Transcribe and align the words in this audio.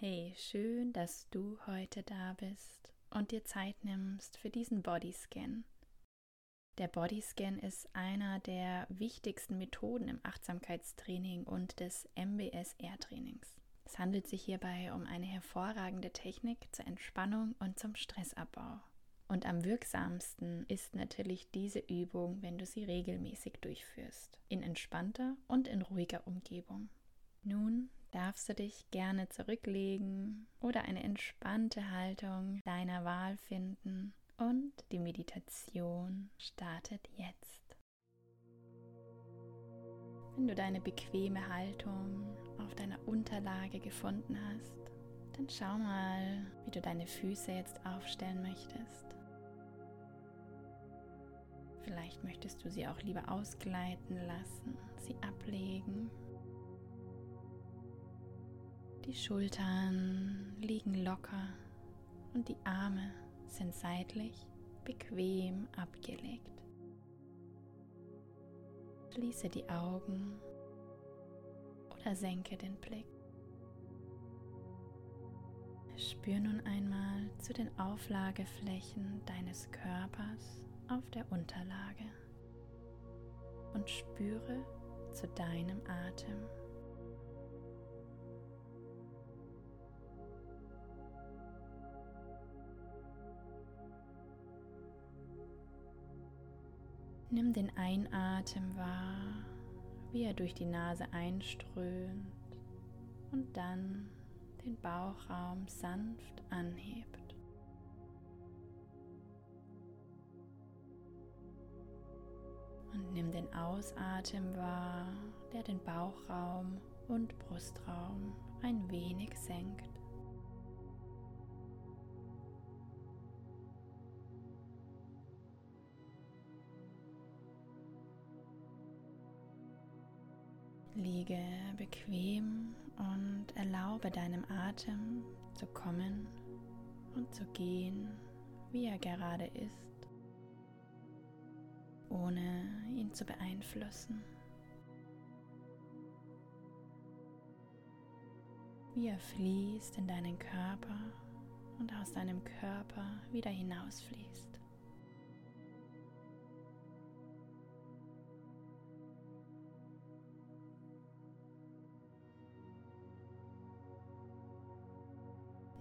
Hey, 0.00 0.32
schön, 0.36 0.92
dass 0.92 1.28
du 1.30 1.58
heute 1.66 2.04
da 2.04 2.34
bist 2.34 2.94
und 3.10 3.32
dir 3.32 3.44
Zeit 3.44 3.74
nimmst 3.84 4.36
für 4.36 4.48
diesen 4.48 4.80
Bodyscan. 4.80 5.64
Der 6.78 6.86
Bodyscan 6.86 7.58
ist 7.58 7.88
einer 7.94 8.38
der 8.38 8.86
wichtigsten 8.90 9.58
Methoden 9.58 10.06
im 10.06 10.20
Achtsamkeitstraining 10.22 11.42
und 11.42 11.80
des 11.80 12.08
MBSR-Trainings. 12.14 13.56
Es 13.86 13.98
handelt 13.98 14.28
sich 14.28 14.42
hierbei 14.42 14.92
um 14.92 15.04
eine 15.04 15.26
hervorragende 15.26 16.12
Technik 16.12 16.68
zur 16.70 16.86
Entspannung 16.86 17.56
und 17.58 17.80
zum 17.80 17.96
Stressabbau. 17.96 18.78
Und 19.26 19.46
am 19.46 19.64
wirksamsten 19.64 20.64
ist 20.68 20.94
natürlich 20.94 21.50
diese 21.50 21.80
Übung, 21.80 22.40
wenn 22.40 22.56
du 22.56 22.66
sie 22.66 22.84
regelmäßig 22.84 23.54
durchführst, 23.62 24.38
in 24.48 24.62
entspannter 24.62 25.36
und 25.48 25.66
in 25.66 25.82
ruhiger 25.82 26.24
Umgebung. 26.24 26.88
Nun 27.42 27.90
darfst 28.10 28.48
du 28.48 28.54
dich 28.54 28.90
gerne 28.90 29.28
zurücklegen 29.28 30.46
oder 30.60 30.82
eine 30.82 31.02
entspannte 31.02 31.90
Haltung 31.90 32.60
deiner 32.64 33.04
Wahl 33.04 33.36
finden 33.36 34.14
und 34.38 34.72
die 34.92 34.98
Meditation 34.98 36.30
startet 36.38 37.08
jetzt. 37.16 37.76
Wenn 40.36 40.48
du 40.48 40.54
deine 40.54 40.80
bequeme 40.80 41.46
Haltung 41.48 42.24
auf 42.58 42.74
deiner 42.76 42.98
Unterlage 43.06 43.80
gefunden 43.80 44.38
hast, 44.48 44.92
dann 45.36 45.48
schau 45.48 45.78
mal, 45.78 46.46
wie 46.64 46.70
du 46.70 46.80
deine 46.80 47.06
Füße 47.06 47.52
jetzt 47.52 47.84
aufstellen 47.84 48.42
möchtest. 48.42 49.06
Vielleicht 51.82 52.22
möchtest 52.22 52.64
du 52.64 52.70
sie 52.70 52.86
auch 52.86 53.00
lieber 53.02 53.28
ausgleiten 53.30 54.16
lassen, 54.26 54.76
sie 54.98 55.16
ablegen 55.22 56.10
die 59.08 59.14
Schultern 59.14 60.54
liegen 60.60 61.02
locker 61.02 61.48
und 62.34 62.46
die 62.46 62.58
Arme 62.64 63.10
sind 63.46 63.74
seitlich 63.74 64.46
bequem 64.84 65.66
abgelegt. 65.74 66.62
Schließe 69.14 69.48
die 69.48 69.66
Augen 69.70 70.38
oder 71.88 72.14
senke 72.14 72.58
den 72.58 72.76
Blick. 72.76 73.06
Spür 75.96 76.38
nun 76.40 76.60
einmal 76.66 77.30
zu 77.38 77.54
den 77.54 77.70
Auflageflächen 77.78 79.22
deines 79.24 79.70
Körpers 79.70 80.62
auf 80.88 81.08
der 81.12 81.24
Unterlage 81.32 82.04
und 83.72 83.88
spüre 83.88 84.62
zu 85.14 85.26
deinem 85.28 85.80
Atem. 85.86 86.67
Nimm 97.30 97.52
den 97.52 97.70
Einatmen 97.76 98.74
wahr, 98.74 99.44
wie 100.12 100.24
er 100.24 100.32
durch 100.32 100.54
die 100.54 100.64
Nase 100.64 101.04
einströmt 101.12 102.24
und 103.32 103.54
dann 103.54 104.08
den 104.64 104.80
Bauchraum 104.80 105.68
sanft 105.68 106.42
anhebt. 106.48 107.34
Und 112.94 113.12
nimm 113.12 113.30
den 113.30 113.52
Ausatmen 113.52 114.56
wahr, 114.56 115.06
der 115.52 115.62
den 115.62 115.84
Bauchraum 115.84 116.78
und 117.08 117.38
Brustraum 117.40 118.32
ein 118.62 118.90
wenig 118.90 119.38
senkt. 119.38 119.97
Liege 130.94 131.38
bequem 131.76 132.74
und 132.96 133.46
erlaube 133.54 134.10
deinem 134.10 134.44
Atem 134.50 135.22
zu 135.54 135.66
kommen 135.66 136.26
und 137.14 137.32
zu 137.34 137.44
gehen, 137.52 138.08
wie 138.72 138.86
er 138.86 138.98
gerade 138.98 139.46
ist, 139.46 140.08
ohne 142.08 142.64
ihn 142.94 143.12
zu 143.12 143.24
beeinflussen. 143.24 144.22
Wie 148.94 149.08
er 149.08 149.18
fließt 149.18 149.98
in 149.98 150.08
deinen 150.08 150.38
Körper 150.38 150.98
und 151.78 151.92
aus 151.94 152.12
deinem 152.12 152.42
Körper 152.60 153.06
wieder 153.30 153.50
hinausfließt. 153.50 154.57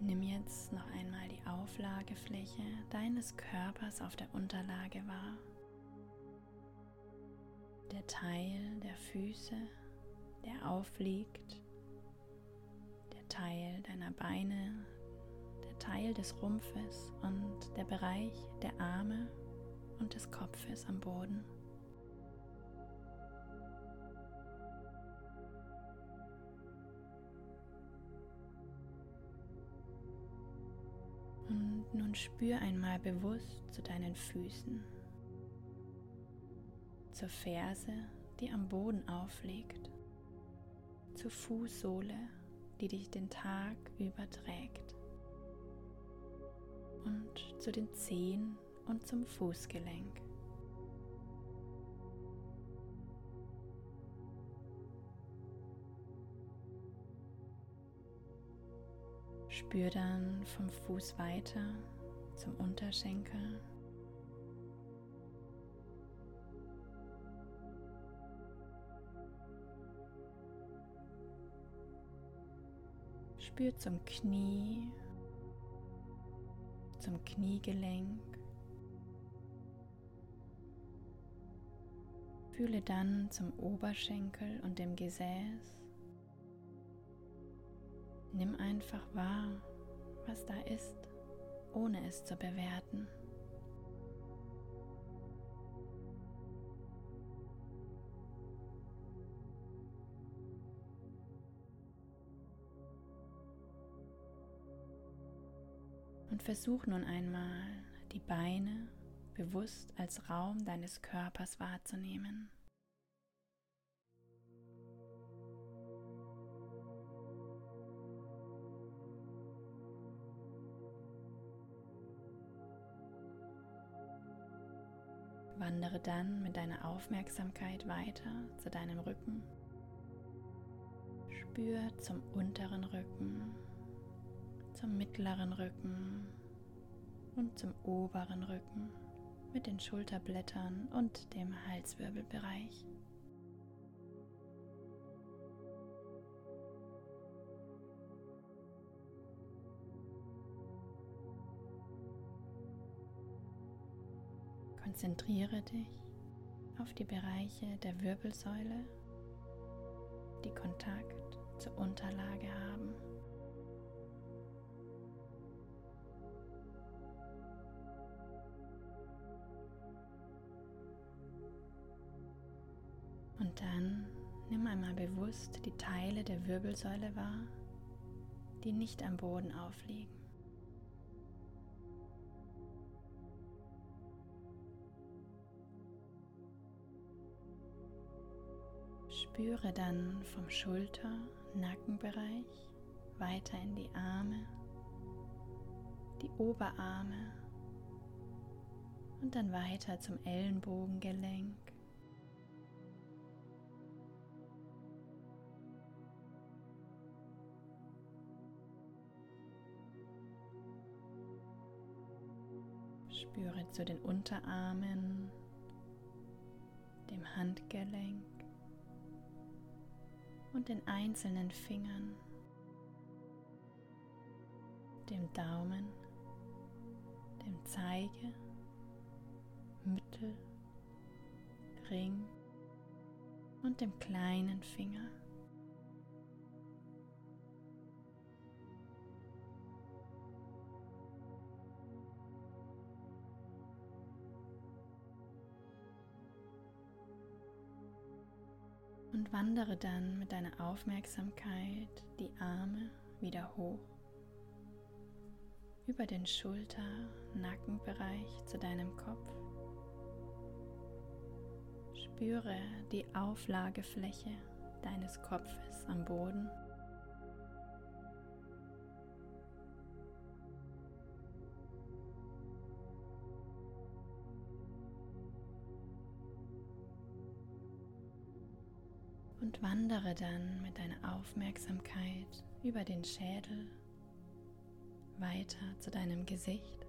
Nimm 0.08 0.24
jetzt 0.24 0.72
noch 0.72 0.90
einmal 0.94 1.28
die 1.28 1.46
Auflagefläche 1.46 2.64
deines 2.92 3.36
Körpers 3.36 4.02
auf 4.02 4.16
der 4.16 4.34
Unterlage 4.34 5.06
wahr. 5.06 5.34
Der 7.92 8.08
Teil 8.08 8.80
der 8.82 8.96
Füße, 8.96 9.58
der 10.46 10.72
aufliegt, 10.72 11.62
der 13.12 13.28
Teil 13.28 13.82
deiner 13.82 14.12
Beine, 14.12 14.86
der 15.66 15.78
Teil 15.78 16.14
des 16.14 16.42
Rumpfes 16.42 17.12
und 17.22 17.76
der 17.76 17.84
Bereich 17.84 18.32
der 18.62 18.80
Arme 18.80 19.28
und 20.00 20.14
des 20.14 20.32
Kopfes 20.32 20.86
am 20.88 21.02
Boden. 21.02 21.44
Nun 31.94 32.14
spür 32.16 32.60
einmal 32.60 33.00
bewusst 33.00 33.64
zu 33.72 33.82
deinen 33.82 34.16
Füßen, 34.16 34.84
zur 37.12 37.30
Ferse, 37.30 37.94
die 38.40 38.50
am 38.52 38.68
Boden 38.68 39.08
aufliegt, 39.10 39.90
zur 41.16 41.32
Fußsohle, 41.32 42.18
die 42.80 42.88
dich 42.88 43.10
den 43.10 43.30
Tag 43.30 43.76
überträgt. 43.98 44.96
Und 47.06 47.62
zu 47.62 47.72
den 47.72 47.92
Zehen 47.94 48.58
und 48.86 49.08
zum 49.08 49.26
Fußgelenk. 49.26 50.27
Spür 59.68 59.90
dann 59.90 60.46
vom 60.46 60.70
Fuß 60.70 61.20
weiter 61.20 61.60
zum 62.36 62.56
Unterschenkel. 62.56 63.60
Spür 73.40 73.76
zum 73.76 74.00
Knie, 74.06 74.90
zum 77.00 77.22
Kniegelenk. 77.26 78.22
Fühle 82.52 82.82
dann 82.82 83.30
zum 83.32 83.52
Oberschenkel 83.60 84.62
und 84.64 84.80
dem 84.80 84.96
Gesäß. 84.96 85.78
Nimm 88.34 88.56
einfach 88.60 89.02
wahr, 89.16 89.48
was 90.38 90.46
da 90.46 90.60
ist, 90.74 90.96
ohne 91.74 92.06
es 92.08 92.24
zu 92.24 92.36
bewerten. 92.36 93.08
Und 106.30 106.44
versuch 106.44 106.86
nun 106.86 107.04
einmal, 107.04 107.64
die 108.12 108.20
Beine 108.20 108.90
bewusst 109.34 109.92
als 109.98 110.30
Raum 110.30 110.64
deines 110.66 111.02
Körpers 111.02 111.60
wahrzunehmen. 111.60 112.50
Wandere 125.68 126.00
dann 126.00 126.42
mit 126.44 126.56
deiner 126.56 126.86
Aufmerksamkeit 126.86 127.86
weiter 127.90 128.32
zu 128.56 128.70
deinem 128.70 129.00
Rücken. 129.00 129.44
Spür 131.30 131.82
zum 132.00 132.24
unteren 132.34 132.86
Rücken, 132.86 133.54
zum 134.76 134.96
mittleren 134.96 135.52
Rücken 135.52 136.26
und 137.36 137.60
zum 137.60 137.74
oberen 137.84 138.44
Rücken 138.44 138.90
mit 139.54 139.68
den 139.68 139.78
Schulterblättern 139.78 140.88
und 140.94 141.34
dem 141.34 141.54
Halswirbelbereich. 141.68 142.86
Konzentriere 154.88 155.62
dich 155.64 155.90
auf 156.80 156.94
die 156.94 157.04
Bereiche 157.04 157.76
der 157.84 158.00
Wirbelsäule, 158.02 158.86
die 160.46 160.50
Kontakt 160.56 161.38
zur 161.58 161.78
Unterlage 161.78 162.48
haben. 162.48 162.96
Und 173.40 173.60
dann 173.60 174.06
nimm 174.50 174.66
einmal 174.68 174.94
bewusst 174.94 175.60
die 175.66 175.76
Teile 175.78 176.24
der 176.24 176.48
Wirbelsäule 176.48 177.14
wahr, 177.14 177.42
die 178.64 178.72
nicht 178.72 179.04
am 179.04 179.18
Boden 179.18 179.52
aufliegen. 179.52 180.17
Spüre 189.38 189.72
dann 189.72 190.24
vom 190.34 190.50
Schulter-Nackenbereich 190.50 192.72
weiter 193.20 193.62
in 193.62 193.76
die 193.76 193.88
Arme, 193.94 194.40
die 196.24 196.32
Oberarme 196.40 197.36
und 199.22 199.36
dann 199.36 199.52
weiter 199.52 200.00
zum 200.00 200.18
Ellenbogengelenk. 200.26 201.56
Spüre 213.12 213.70
zu 213.70 213.86
den 213.86 214.00
Unterarmen, 214.00 215.30
dem 217.12 217.24
Handgelenk 217.36 218.37
und 220.58 220.68
den 220.70 220.82
einzelnen 220.88 221.52
Fingern, 221.52 222.16
dem 225.08 225.32
Daumen, 225.34 225.86
dem 227.46 227.64
Zeige, 227.64 228.34
Mittel, 229.86 230.36
Ring 231.92 232.26
und 233.62 233.80
dem 233.80 233.98
kleinen 234.00 234.64
Finger. 234.64 235.12
Und 249.28 249.34
wandere 249.34 249.76
dann 249.78 250.20
mit 250.20 250.32
deiner 250.32 250.52
Aufmerksamkeit 250.60 252.04
die 252.20 252.32
Arme 252.40 252.92
wieder 253.20 253.52
hoch 253.58 253.80
über 255.86 256.06
den 256.06 256.26
Schulter-Nackenbereich 256.26 258.46
zu 258.46 258.58
deinem 258.58 258.96
Kopf. 258.98 259.28
Spüre 261.94 262.58
die 262.92 263.06
Auflagefläche 263.16 264.32
deines 264.82 265.22
Kopfes 265.22 265.86
am 265.88 266.04
Boden. 266.06 266.50
Wandere 279.62 280.14
dann 280.14 280.62
mit 280.62 280.78
deiner 280.78 281.16
Aufmerksamkeit 281.16 282.44
über 282.64 282.84
den 282.84 283.04
Schädel 283.04 283.66
weiter 285.18 285.58
zu 285.80 285.90
deinem 285.90 286.26
Gesicht. 286.26 286.86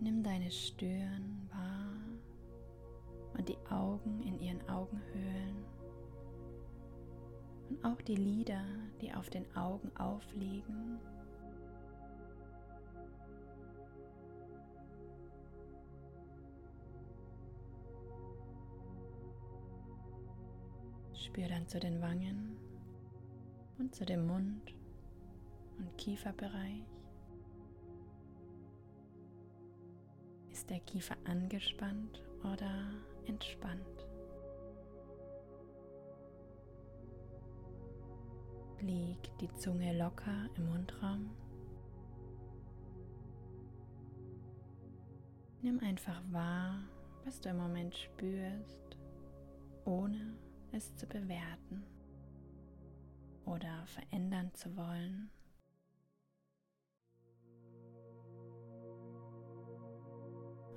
Nimm 0.00 0.22
deine 0.22 0.50
Stirn 0.50 1.48
wahr 1.50 1.94
und 3.34 3.48
die 3.48 3.58
Augen 3.70 4.20
in 4.22 4.38
ihren 4.40 4.68
Augenhöhlen 4.68 5.64
und 7.68 7.84
auch 7.84 8.00
die 8.02 8.16
Lider, 8.16 8.64
die 9.00 9.14
auf 9.14 9.30
den 9.30 9.44
Augen 9.54 9.94
aufliegen 9.96 10.98
Spür 21.32 21.48
dann 21.48 21.66
zu 21.66 21.80
den 21.80 22.02
Wangen 22.02 22.58
und 23.78 23.94
zu 23.94 24.04
dem 24.04 24.26
Mund 24.26 24.74
und 25.78 25.96
Kieferbereich. 25.96 26.84
Ist 30.50 30.68
der 30.68 30.80
Kiefer 30.80 31.16
angespannt 31.24 32.22
oder 32.40 32.90
entspannt? 33.24 34.06
Liegt 38.82 39.40
die 39.40 39.54
Zunge 39.54 39.96
locker 39.96 40.50
im 40.58 40.68
Mundraum? 40.68 41.30
Nimm 45.62 45.80
einfach 45.80 46.20
wahr, 46.30 46.84
was 47.24 47.40
du 47.40 47.48
im 47.48 47.56
Moment 47.56 47.96
spürst, 47.96 48.98
ohne 49.86 50.36
es 50.72 50.94
zu 50.96 51.06
bewerten 51.06 51.84
oder 53.44 53.86
verändern 53.86 54.50
zu 54.54 54.76
wollen. 54.76 55.30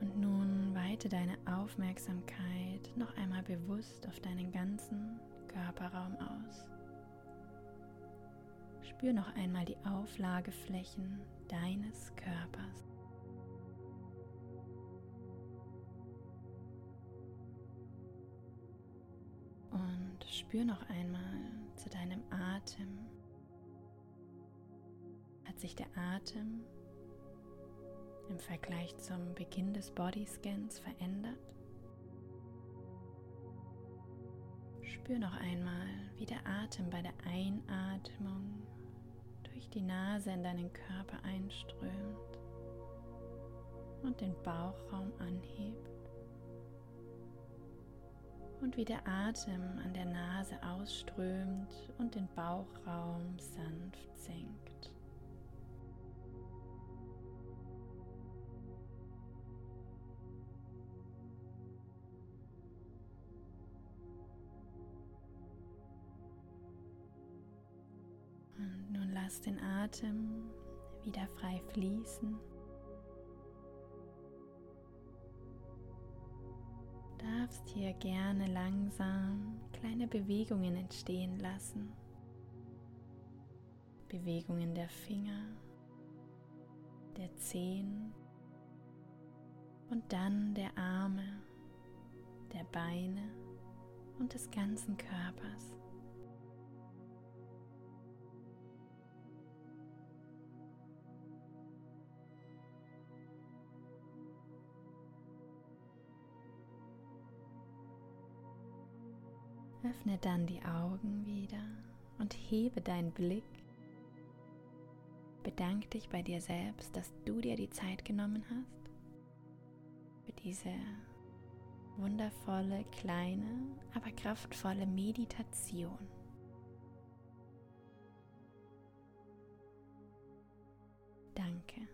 Und 0.02 0.18
nun 0.18 0.76
weite 0.76 1.10
deine 1.10 1.38
Aufmerksamkeit 1.46 2.92
noch 2.96 3.16
einmal 3.18 3.44
bewusst 3.44 4.08
auf 4.08 4.20
deinen 4.20 4.52
ganzen 4.52 5.20
Körperraum 5.48 6.16
aus. 6.18 6.66
Spür 8.82 9.14
noch 9.14 9.34
einmal 9.36 9.66
die 9.66 9.78
Auflageflächen 9.86 11.22
deines 11.48 12.14
Körpers. 12.16 12.95
Spür 20.56 20.66
noch 20.66 20.90
einmal 20.90 21.52
zu 21.76 21.90
deinem 21.90 22.22
Atem. 22.30 23.00
Hat 25.44 25.60
sich 25.60 25.76
der 25.76 25.88
Atem 25.96 26.62
im 28.30 28.40
Vergleich 28.40 28.96
zum 28.98 29.34
Beginn 29.34 29.74
des 29.74 29.92
Bodyscans 29.92 30.80
verändert? 30.80 31.40
Spür 34.82 35.20
noch 35.20 35.36
einmal, 35.42 35.88
wie 36.18 36.26
der 36.26 36.46
Atem 36.46 36.90
bei 36.90 37.02
der 37.02 37.14
Einatmung 37.26 38.62
durch 39.44 39.70
die 39.70 39.82
Nase 39.82 40.32
in 40.32 40.44
deinen 40.44 40.72
Körper 40.72 41.24
einströmt 41.24 42.40
und 44.04 44.22
den 44.22 44.36
Bauchraum 44.44 45.12
anhebt 45.20 45.95
und 48.62 48.78
wie 48.78 48.86
der 48.86 49.06
Atem 49.08 49.80
an 49.84 49.94
der 49.94 50.06
Nase 50.06 50.56
ausströmt 50.64 51.92
und 51.98 52.16
den 52.16 52.28
Bauchraum 52.36 53.38
sanft 53.38 54.18
senkt. 54.18 54.92
Und 68.58 68.92
nun 68.92 69.12
lass 69.14 69.42
den 69.42 69.60
Atem 69.60 70.50
wieder 71.04 71.28
frei 71.28 71.62
fließen. 71.74 72.55
Darfst 77.26 77.68
hier 77.70 77.94
gerne 77.94 78.48
langsam 78.48 79.60
kleine 79.74 80.08
Bewegungen 80.08 80.76
entstehen 80.76 81.40
lassen. 81.40 81.92
Bewegungen 84.08 84.74
der 84.76 84.90
Finger, 84.90 85.46
der 87.18 87.36
Zehen 87.38 88.14
und 89.90 90.04
dann 90.12 90.54
der 90.54 90.78
Arme, 90.78 91.42
der 92.54 92.64
Beine 92.66 93.24
und 94.20 94.34
des 94.34 94.50
ganzen 94.52 94.96
Körpers. 94.98 95.35
Öffne 109.90 110.18
dann 110.20 110.48
die 110.48 110.64
Augen 110.64 111.26
wieder 111.26 111.64
und 112.18 112.34
hebe 112.34 112.82
deinen 112.82 113.12
Blick. 113.12 113.44
Bedank 115.44 115.90
dich 115.92 116.10
bei 116.10 116.22
dir 116.22 116.42
selbst, 116.42 116.96
dass 116.96 117.14
du 117.26 117.40
dir 117.40 117.56
die 117.56 117.70
Zeit 117.70 118.04
genommen 118.04 118.44
hast 118.50 118.90
für 120.26 120.32
diese 120.42 120.74
wundervolle, 121.98 122.84
kleine, 123.00 123.68
aber 123.94 124.12
kraftvolle 124.12 124.88
Meditation. 124.88 125.98
Danke. 131.36 131.88